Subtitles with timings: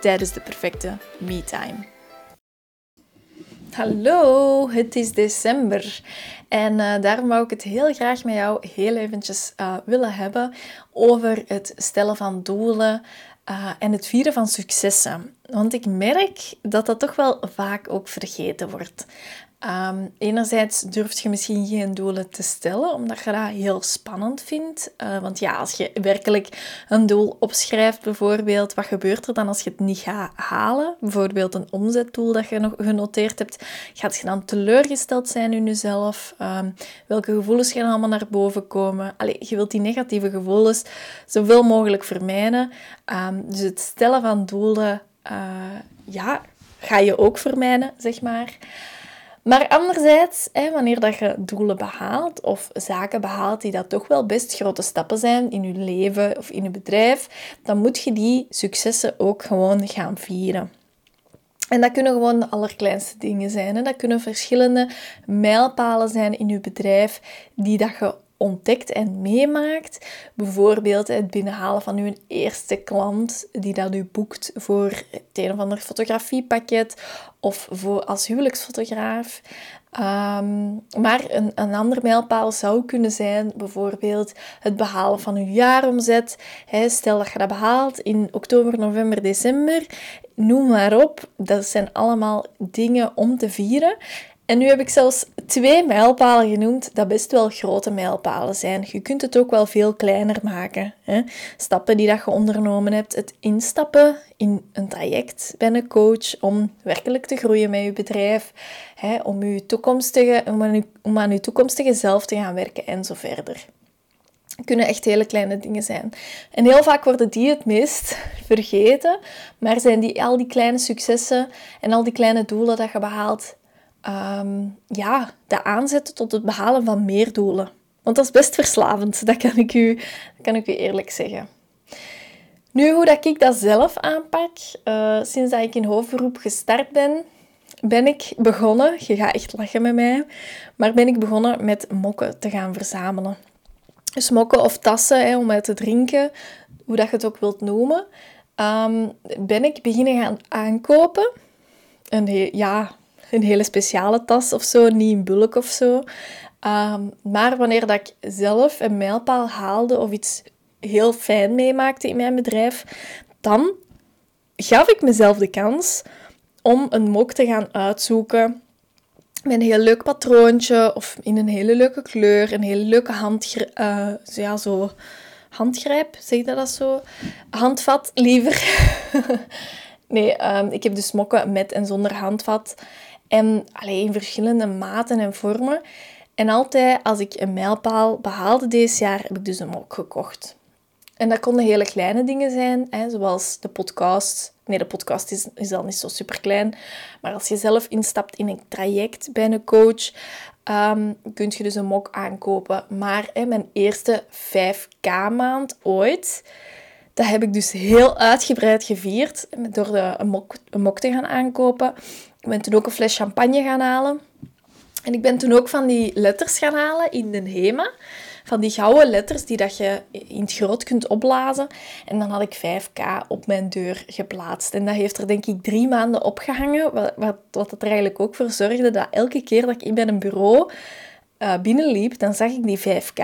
[0.00, 1.86] tijdens de perfecte me-time.
[3.72, 6.00] Hallo, het is december
[6.48, 10.54] en uh, daarom wou ik het heel graag met jou heel eventjes uh, willen hebben
[10.92, 13.02] over het stellen van doelen
[13.50, 15.34] uh, en het vieren van successen.
[15.42, 19.06] Want ik merk dat dat toch wel vaak ook vergeten wordt.
[19.66, 24.94] Um, enerzijds durf je misschien geen doelen te stellen, omdat je dat heel spannend vindt.
[25.02, 29.60] Uh, want ja, als je werkelijk een doel opschrijft, bijvoorbeeld, wat gebeurt er dan als
[29.60, 30.96] je het niet gaat halen?
[31.00, 33.64] Bijvoorbeeld een omzetdoel dat je nog genoteerd hebt.
[33.94, 36.34] Gaat je dan teleurgesteld zijn in jezelf?
[36.42, 36.74] Um,
[37.06, 39.14] welke gevoelens gaan allemaal naar boven komen?
[39.16, 40.84] Allee, je wilt die negatieve gevoelens
[41.26, 42.70] zoveel mogelijk vermijden.
[43.06, 46.40] Um, dus het stellen van doelen, uh, ja,
[46.78, 48.58] ga je ook vermijden, zeg maar.
[49.48, 54.26] Maar anderzijds, hè, wanneer dat je doelen behaalt of zaken behaalt die dat toch wel
[54.26, 57.28] best grote stappen zijn in je leven of in je bedrijf,
[57.62, 60.72] dan moet je die successen ook gewoon gaan vieren.
[61.68, 63.76] En dat kunnen gewoon de allerkleinste dingen zijn.
[63.76, 63.82] Hè.
[63.82, 64.90] Dat kunnen verschillende
[65.26, 67.20] mijlpalen zijn in je bedrijf
[67.54, 70.06] die dat je ontdekt en meemaakt.
[70.34, 75.58] Bijvoorbeeld het binnenhalen van uw eerste klant die dat u boekt voor het een of
[75.58, 77.02] ander fotografiepakket
[77.40, 79.40] of voor als huwelijksfotograaf.
[79.92, 86.36] Um, maar een, een ander mijlpaal zou kunnen zijn bijvoorbeeld het behalen van uw jaaromzet.
[86.86, 89.86] stel dat je dat behaalt in oktober, november, december.
[90.34, 91.28] Noem maar op.
[91.36, 93.96] Dat zijn allemaal dingen om te vieren.
[94.48, 98.84] En nu heb ik zelfs twee mijlpalen genoemd, dat best wel grote mijlpalen zijn.
[98.86, 100.94] Je kunt het ook wel veel kleiner maken.
[101.02, 101.22] Hè?
[101.56, 106.72] Stappen die dat je ondernomen hebt, het instappen in een traject bij een coach om
[106.82, 108.52] werkelijk te groeien met je bedrijf,
[108.94, 109.20] hè?
[109.22, 110.42] Om, je toekomstige,
[111.02, 113.66] om, aan je, toekomstige zelf te gaan werken en zo verder.
[114.56, 116.10] Het kunnen echt hele kleine dingen zijn.
[116.50, 119.18] En heel vaak worden die het meest vergeten,
[119.58, 121.48] maar zijn die, al die kleine successen
[121.80, 123.56] en al die kleine doelen dat je behaalt,
[124.08, 127.70] um, ja, de aanzetten tot het behalen van meer doelen.
[128.02, 129.98] Want dat is best verslavend, dat kan ik u,
[130.42, 131.48] kan ik u eerlijk zeggen.
[132.72, 134.50] Nu, hoe dat ik dat zelf aanpak,
[134.84, 137.24] uh, sinds dat ik in hoofdberoep gestart ben,
[137.80, 140.26] ben ik begonnen, je gaat echt lachen met mij,
[140.76, 143.36] maar ben ik begonnen met mokken te gaan verzamelen.
[144.14, 146.30] Dus mokken of tassen hè, om uit te drinken,
[146.84, 148.06] hoe dat je het ook wilt noemen,
[148.56, 151.30] um, ben ik beginnen gaan aankopen.
[152.08, 152.26] En
[152.56, 152.90] ja,
[153.30, 156.02] een hele speciale tas of zo, niet een bulk of zo.
[156.60, 160.42] Ehm, maar wanneer dat ik zelf een mijlpaal haalde of iets
[160.80, 162.84] heel fijn meemaakte in mijn bedrijf,
[163.40, 163.72] dan
[164.56, 166.02] gaf ik mezelf de kans
[166.62, 168.62] om een mok te gaan uitzoeken
[169.42, 173.12] met een heel leuk patroontje of in een hele leuke kleur, een hele leuke
[173.80, 174.90] uh, ja, zo
[175.48, 177.00] handgrijp, zeg dat dat zo?
[177.50, 178.62] Handvat, liever.
[180.08, 182.74] nee, um, ik heb dus mokken met en zonder handvat.
[183.28, 185.80] En in verschillende maten en vormen.
[186.34, 190.56] En altijd als ik een mijlpaal behaalde deze jaar, heb ik dus een mok gekocht.
[191.16, 194.54] En dat konden hele kleine dingen zijn, hè, zoals de podcast.
[194.64, 196.74] Nee, de podcast is, is al niet zo super klein.
[197.20, 200.12] Maar als je zelf instapt in een traject bij een coach,
[200.64, 202.84] um, kun je dus een mok aankopen.
[202.88, 206.44] Maar mijn eerste 5K maand ooit,
[207.14, 211.26] dat heb ik dus heel uitgebreid gevierd door de, een, mok, een mok te gaan
[211.26, 211.94] aankopen.
[212.48, 214.20] Ik ben toen ook een fles champagne gaan halen.
[215.04, 217.90] En ik ben toen ook van die letters gaan halen in de HEMA.
[218.44, 221.66] Van die gouden letters die dat je in het groot kunt opblazen.
[222.04, 224.74] En dan had ik 5K op mijn deur geplaatst.
[224.74, 226.94] En dat heeft er denk ik drie maanden opgehangen.
[226.94, 230.08] Wat, wat, wat er eigenlijk ook voor zorgde dat elke keer dat ik in bij
[230.08, 230.70] een bureau
[231.38, 233.22] uh, binnenliep, dan zag ik die 5K.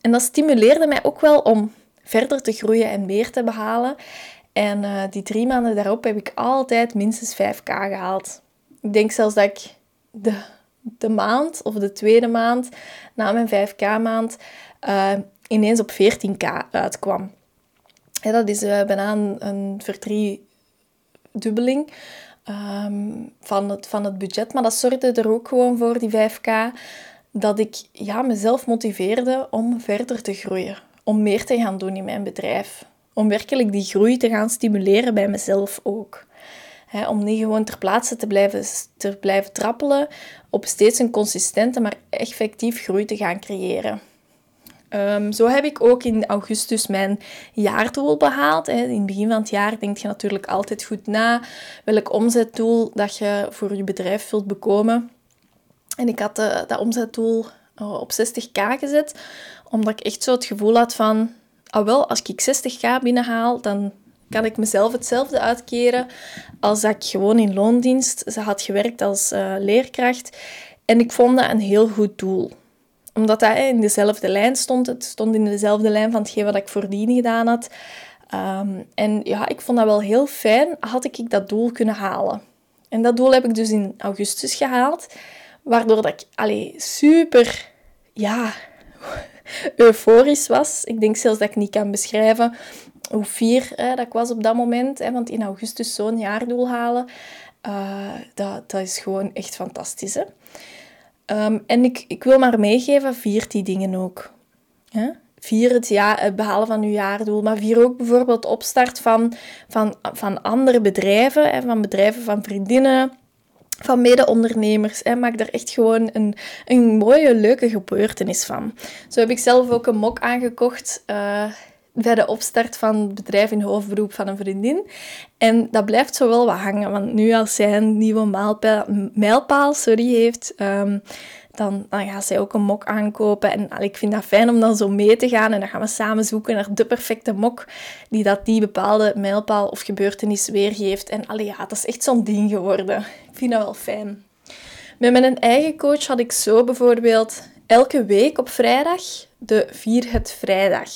[0.00, 1.72] En dat stimuleerde mij ook wel om
[2.04, 3.94] verder te groeien en meer te behalen.
[4.52, 8.41] En uh, die drie maanden daarop heb ik altijd minstens 5K gehaald.
[8.82, 9.74] Ik denk zelfs dat ik
[10.10, 10.42] de,
[10.80, 12.68] de maand of de tweede maand
[13.14, 14.36] na mijn 5K-maand
[14.88, 15.12] uh,
[15.48, 17.30] ineens op 14K uitkwam.
[18.22, 21.92] Dat is uh, bijna een, een verdriedubbeling
[22.48, 24.52] um, van, het, van het budget.
[24.52, 26.50] Maar dat zorgde er ook gewoon voor, die 5K,
[27.30, 30.78] dat ik ja, mezelf motiveerde om verder te groeien.
[31.04, 32.84] Om meer te gaan doen in mijn bedrijf.
[33.12, 36.26] Om werkelijk die groei te gaan stimuleren bij mezelf ook.
[37.08, 38.64] Om niet gewoon ter plaatse te blijven,
[38.96, 40.08] te blijven trappelen,
[40.50, 44.00] op steeds een consistente, maar effectief groei te gaan creëren.
[44.92, 47.20] Ehm, zo heb ik ook in augustus mijn
[47.52, 48.68] jaardoel behaald.
[48.68, 51.40] In het begin van het jaar denk je natuurlijk altijd goed na
[51.84, 55.10] welk omzetdoel dat je voor je bedrijf wilt bekomen.
[55.96, 57.44] En ik had uh, dat omzetdoel
[57.82, 59.14] uh, op 60k gezet,
[59.70, 61.30] omdat ik echt zo het gevoel had van,
[61.66, 63.92] ah wel, als ik 60k binnenhaal, dan
[64.32, 66.06] kan ik mezelf hetzelfde uitkeren
[66.60, 70.36] als dat ik gewoon in loondienst ze had gewerkt als uh, leerkracht.
[70.84, 72.50] En ik vond dat een heel goed doel
[73.14, 74.86] omdat dat in dezelfde lijn stond.
[74.86, 77.70] Het stond in dezelfde lijn van hetgeen wat ik voordien gedaan had.
[78.34, 82.42] Um, en ja, ik vond dat wel heel fijn, had ik dat doel kunnen halen.
[82.88, 85.06] En dat doel heb ik dus in augustus gehaald.
[85.62, 87.70] Waardoor dat ik allee, super
[88.12, 88.52] ja,
[89.76, 90.84] euforisch was.
[90.84, 92.56] Ik denk zelfs dat ik niet kan beschrijven
[93.12, 94.98] hoe fier hè, dat ik was op dat moment.
[94.98, 97.06] Want in augustus zo'n jaardoel halen,
[97.68, 100.14] uh, dat, dat is gewoon echt fantastisch.
[100.14, 100.22] Hè?
[101.24, 104.32] Ehm, en ik, ik wil maar meegeven, vier die dingen ook.
[104.88, 105.10] Hè?
[105.38, 109.32] Vier het, behalen van uw jaardoel, maar vier ook bijvoorbeeld opstart van,
[109.68, 113.12] van, van andere bedrijven, hè, van bedrijven van vriendinnen,
[113.78, 115.00] van mede-ondernemers.
[115.02, 115.14] Hè.
[115.14, 118.74] Maak daar echt gewoon een, een mooie, leuke gebeurtenis van.
[119.08, 121.02] Zo heb ik zelf ook een mok aangekocht.
[121.06, 121.52] Uh,
[121.92, 124.86] bij de opstart van het bedrijf in hoofdberoep van een vriendin.
[125.38, 128.84] En dat blijft zo wel wat hangen, want nu als zij een nieuwe mijlpaal,
[129.14, 131.02] mijlpaal sorry, heeft, um,
[131.50, 133.50] dan, dan gaat zij ook een mok aankopen.
[133.50, 135.86] En ik vind dat fijn om dan zo mee te gaan en dan gaan we
[135.86, 137.66] samen zoeken naar de perfecte mok
[138.10, 141.08] die dat die bepaalde mijlpaal of gebeurtenis weergeeft.
[141.08, 142.98] En allee, ja, dat is echt zo'n ding geworden.
[142.98, 144.24] Ik vind dat wel fijn.
[144.98, 149.02] Met mijn eigen coach had ik zo bijvoorbeeld elke week op vrijdag
[149.38, 150.90] de Vier het Vrijdag.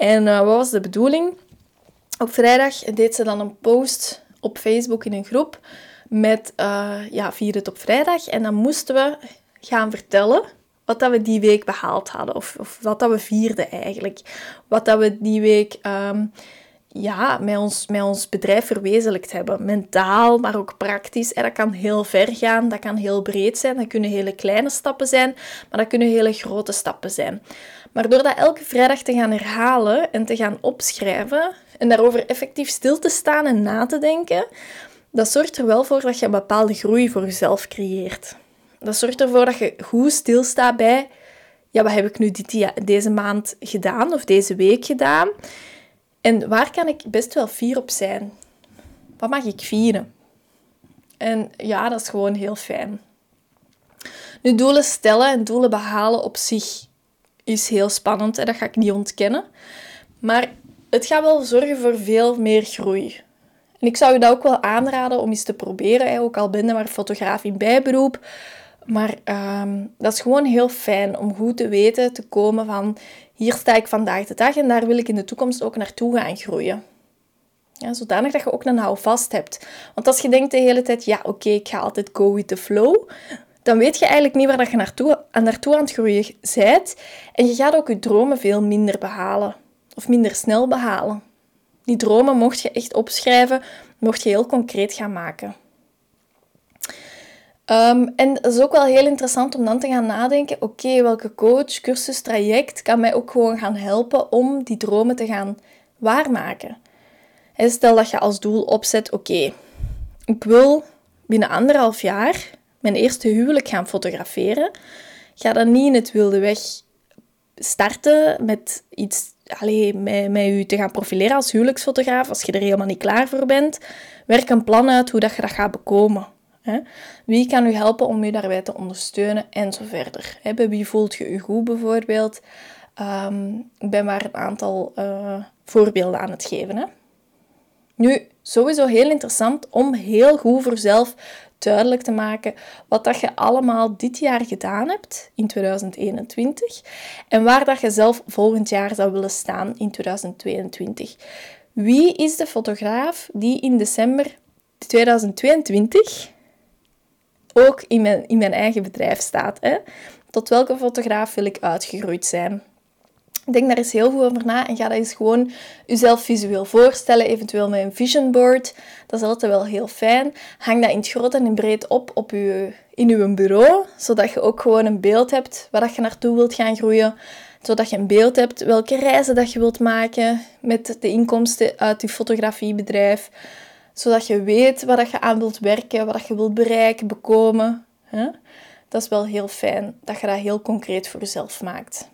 [0.00, 1.36] En uh, wat was de bedoeling?
[2.18, 5.58] Op vrijdag deed ze dan een post op Facebook in een groep
[6.08, 8.26] met uh, ja, Vier het op vrijdag.
[8.26, 9.16] En dan moesten we
[9.60, 10.42] gaan vertellen
[10.84, 12.34] wat dat we die week behaald hadden.
[12.34, 14.20] Of, of wat dat we vierden eigenlijk.
[14.68, 16.32] Wat dat we die week um,
[16.92, 19.64] ja, met, ons, met ons bedrijf verwezenlijkt hebben.
[19.64, 21.32] Mentaal, maar ook praktisch.
[21.32, 23.76] En dat kan heel ver gaan, dat kan heel breed zijn.
[23.76, 25.34] Dat kunnen hele kleine stappen zijn,
[25.70, 27.42] maar dat kunnen hele grote stappen zijn.
[27.92, 32.68] Maar door dat elke vrijdag te gaan herhalen en te gaan opschrijven en daarover effectief
[32.68, 34.46] stil te staan en na te denken,
[35.10, 38.36] dat zorgt er wel voor dat je een bepaalde groei voor jezelf creëert.
[38.78, 41.08] Dat zorgt ervoor dat je goed stilstaat bij,
[41.70, 45.28] ja, wat heb ik nu dit, deze maand gedaan of deze week gedaan?
[46.20, 48.32] En waar kan ik best wel fier op zijn?
[49.18, 50.14] Wat mag ik vieren?
[51.16, 53.00] En ja, dat is gewoon heel fijn.
[54.42, 56.86] Nu, doelen stellen en doelen behalen op zich
[57.44, 59.44] is heel spannend en dat ga ik niet ontkennen.
[60.18, 60.52] Maar
[60.90, 63.20] het gaat wel zorgen voor veel meer groei.
[63.78, 66.66] En ik zou je dat ook wel aanraden om eens te proberen, ook al ben
[66.66, 68.26] je maar fotograaf in bijberoep.
[68.84, 72.96] Maar ehm, dat is gewoon heel fijn om goed te weten te komen van
[73.40, 76.18] hier sta ik vandaag de dag en daar wil ik in de toekomst ook naartoe
[76.18, 76.84] gaan groeien.
[77.72, 79.66] Ja, zodanig dat je ook een houvast hebt.
[79.94, 82.56] Want als je denkt de hele tijd, ja oké, ik ga altijd go with the
[82.56, 83.08] flow,
[83.62, 86.96] dan weet je eigenlijk niet waar dat je naartoe, aan, naartoe aan het groeien bent.
[87.32, 89.56] En je gaat ook je dromen veel minder behalen.
[89.94, 91.22] Of minder snel behalen.
[91.84, 93.62] Die dromen mocht je echt opschrijven,
[93.98, 95.54] mocht je heel concreet gaan maken.
[97.70, 101.34] Ehm, en het is ook wel heel interessant om dan te gaan nadenken: oké, welke
[101.34, 105.58] coach, cursus, traject kan mij ook gewoon gaan helpen om die dromen te gaan
[105.98, 106.76] waarmaken?
[107.54, 109.52] En stel dat je als doel opzet: oké,
[110.24, 110.84] ik wil
[111.26, 112.50] binnen anderhalf jaar
[112.80, 114.70] mijn eerste huwelijk gaan fotograferen.
[115.34, 116.58] Ga dan niet in het wilde weg
[117.56, 122.60] starten met iets, alleen met, met je te gaan profileren als huwelijksfotograaf als je er
[122.60, 123.78] helemaal niet klaar voor bent.
[124.26, 126.38] Werk een plan uit hoe dat je dat gaat bekomen.
[127.24, 130.38] Wie kan u helpen om u daarbij te ondersteunen en zo verder?
[130.54, 132.40] Bij wie voelt je u goed bijvoorbeeld?
[133.00, 136.76] Um, ik ben maar een aantal uh, voorbeelden aan het geven.
[136.76, 136.84] Hè?
[137.94, 141.14] Nu, sowieso heel interessant om heel goed voor jezelf
[141.58, 142.54] duidelijk te maken
[142.88, 146.82] wat dat je allemaal dit jaar gedaan hebt in 2021
[147.28, 151.16] en waar dat je zelf volgend jaar zou willen staan in 2022.
[151.72, 154.36] Wie is de fotograaf die in december
[154.78, 156.32] 2022
[157.52, 159.58] ook in mijn, in mijn eigen bedrijf staat?
[159.60, 159.76] Hè?
[160.30, 162.62] Tot welke fotograaf wil ik uitgegroeid zijn?
[163.50, 165.50] Denk daar eens heel goed over na en ga dat eens gewoon
[165.86, 168.74] jezelf visueel voorstellen, eventueel met een vision board.
[169.06, 170.34] Dat is altijd wel heel fijn.
[170.58, 174.32] Hang dat in het groot en in breed op, op je, in je bureau, zodat
[174.32, 177.14] je ook gewoon een beeld hebt waar je naartoe wilt gaan groeien.
[177.62, 182.00] Zodat je een beeld hebt welke reizen dat je wilt maken met de inkomsten uit
[182.00, 183.30] je fotografiebedrijf.
[183.92, 187.86] Zodat je weet wat je aan wilt werken, wat je wilt bereiken, bekomen.
[188.88, 192.08] Dat is wel heel fijn dat je dat heel concreet voor jezelf maakt.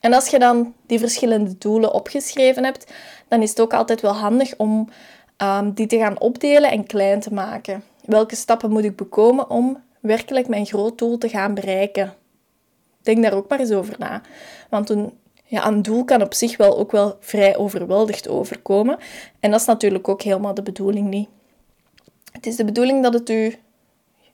[0.00, 2.92] En als je dan die verschillende doelen opgeschreven hebt,
[3.28, 4.88] dan is het ook altijd wel handig om
[5.42, 7.84] um, die te gaan opdelen en klein te maken.
[8.04, 12.14] Welke stappen moet ik bekomen om werkelijk mijn groot doel te gaan bereiken?
[13.02, 14.20] Denk daar ook maar eens over na.
[14.68, 15.12] Want een,
[15.54, 18.98] ja, een doel kan op zich wel ook wel vrij overweldigd overkomen.
[19.40, 21.28] En dat is natuurlijk ook helemaal de bedoeling niet.
[22.32, 23.54] Het is de bedoeling dat het u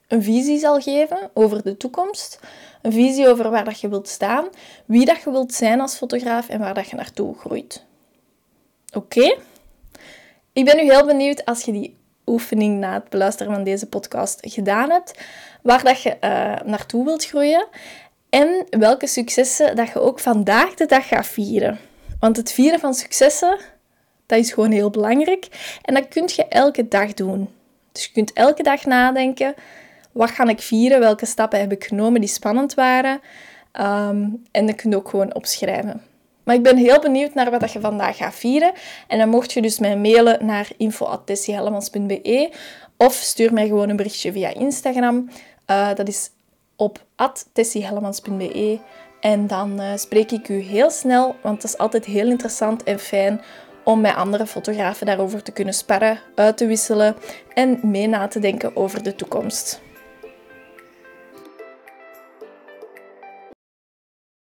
[0.07, 2.39] een visie zal geven over de toekomst.
[2.81, 4.47] Een visie over waar dat je wilt staan,
[4.85, 7.85] wie dat je wilt zijn als fotograaf en waar dat je naartoe groeit.
[8.93, 9.37] Oké?
[10.53, 14.37] Ik ben nu heel benieuwd als je die oefening na het beluisteren van deze podcast
[14.41, 15.19] gedaan hebt,
[15.61, 17.67] waar dat je uh, naartoe wilt groeien
[18.31, 21.79] en welke successen dat je ook vandaag de dag gaat vieren.
[22.19, 23.57] Want het vieren van successen,
[24.25, 25.47] dat is gewoon heel belangrijk
[25.81, 27.49] en dat kun je elke dag doen.
[27.91, 29.53] Dus je kunt elke dag nadenken,
[30.11, 30.99] wat ga ik vieren?
[30.99, 33.19] Welke stappen heb ik genomen die spannend waren?
[33.71, 36.01] Ehm, en dat kun je ook gewoon opschrijven.
[36.43, 38.71] Maar ik ben heel benieuwd naar wat je vandaag gaat vieren.
[39.07, 42.51] En dan mocht je dus mij mailen naar info.tessiehellemans.be
[42.97, 45.29] of stuur mij gewoon een berichtje via Instagram.
[45.67, 46.29] Uh, dat is
[46.81, 47.05] op
[47.53, 48.79] tessiehellemans.be.
[49.19, 52.99] En dan uh, spreek ik u heel snel, want het is altijd heel interessant en
[52.99, 53.41] fijn
[53.83, 57.15] om met andere fotografen daarover te kunnen sparren, uit te wisselen
[57.53, 59.81] en mee na te denken over de toekomst.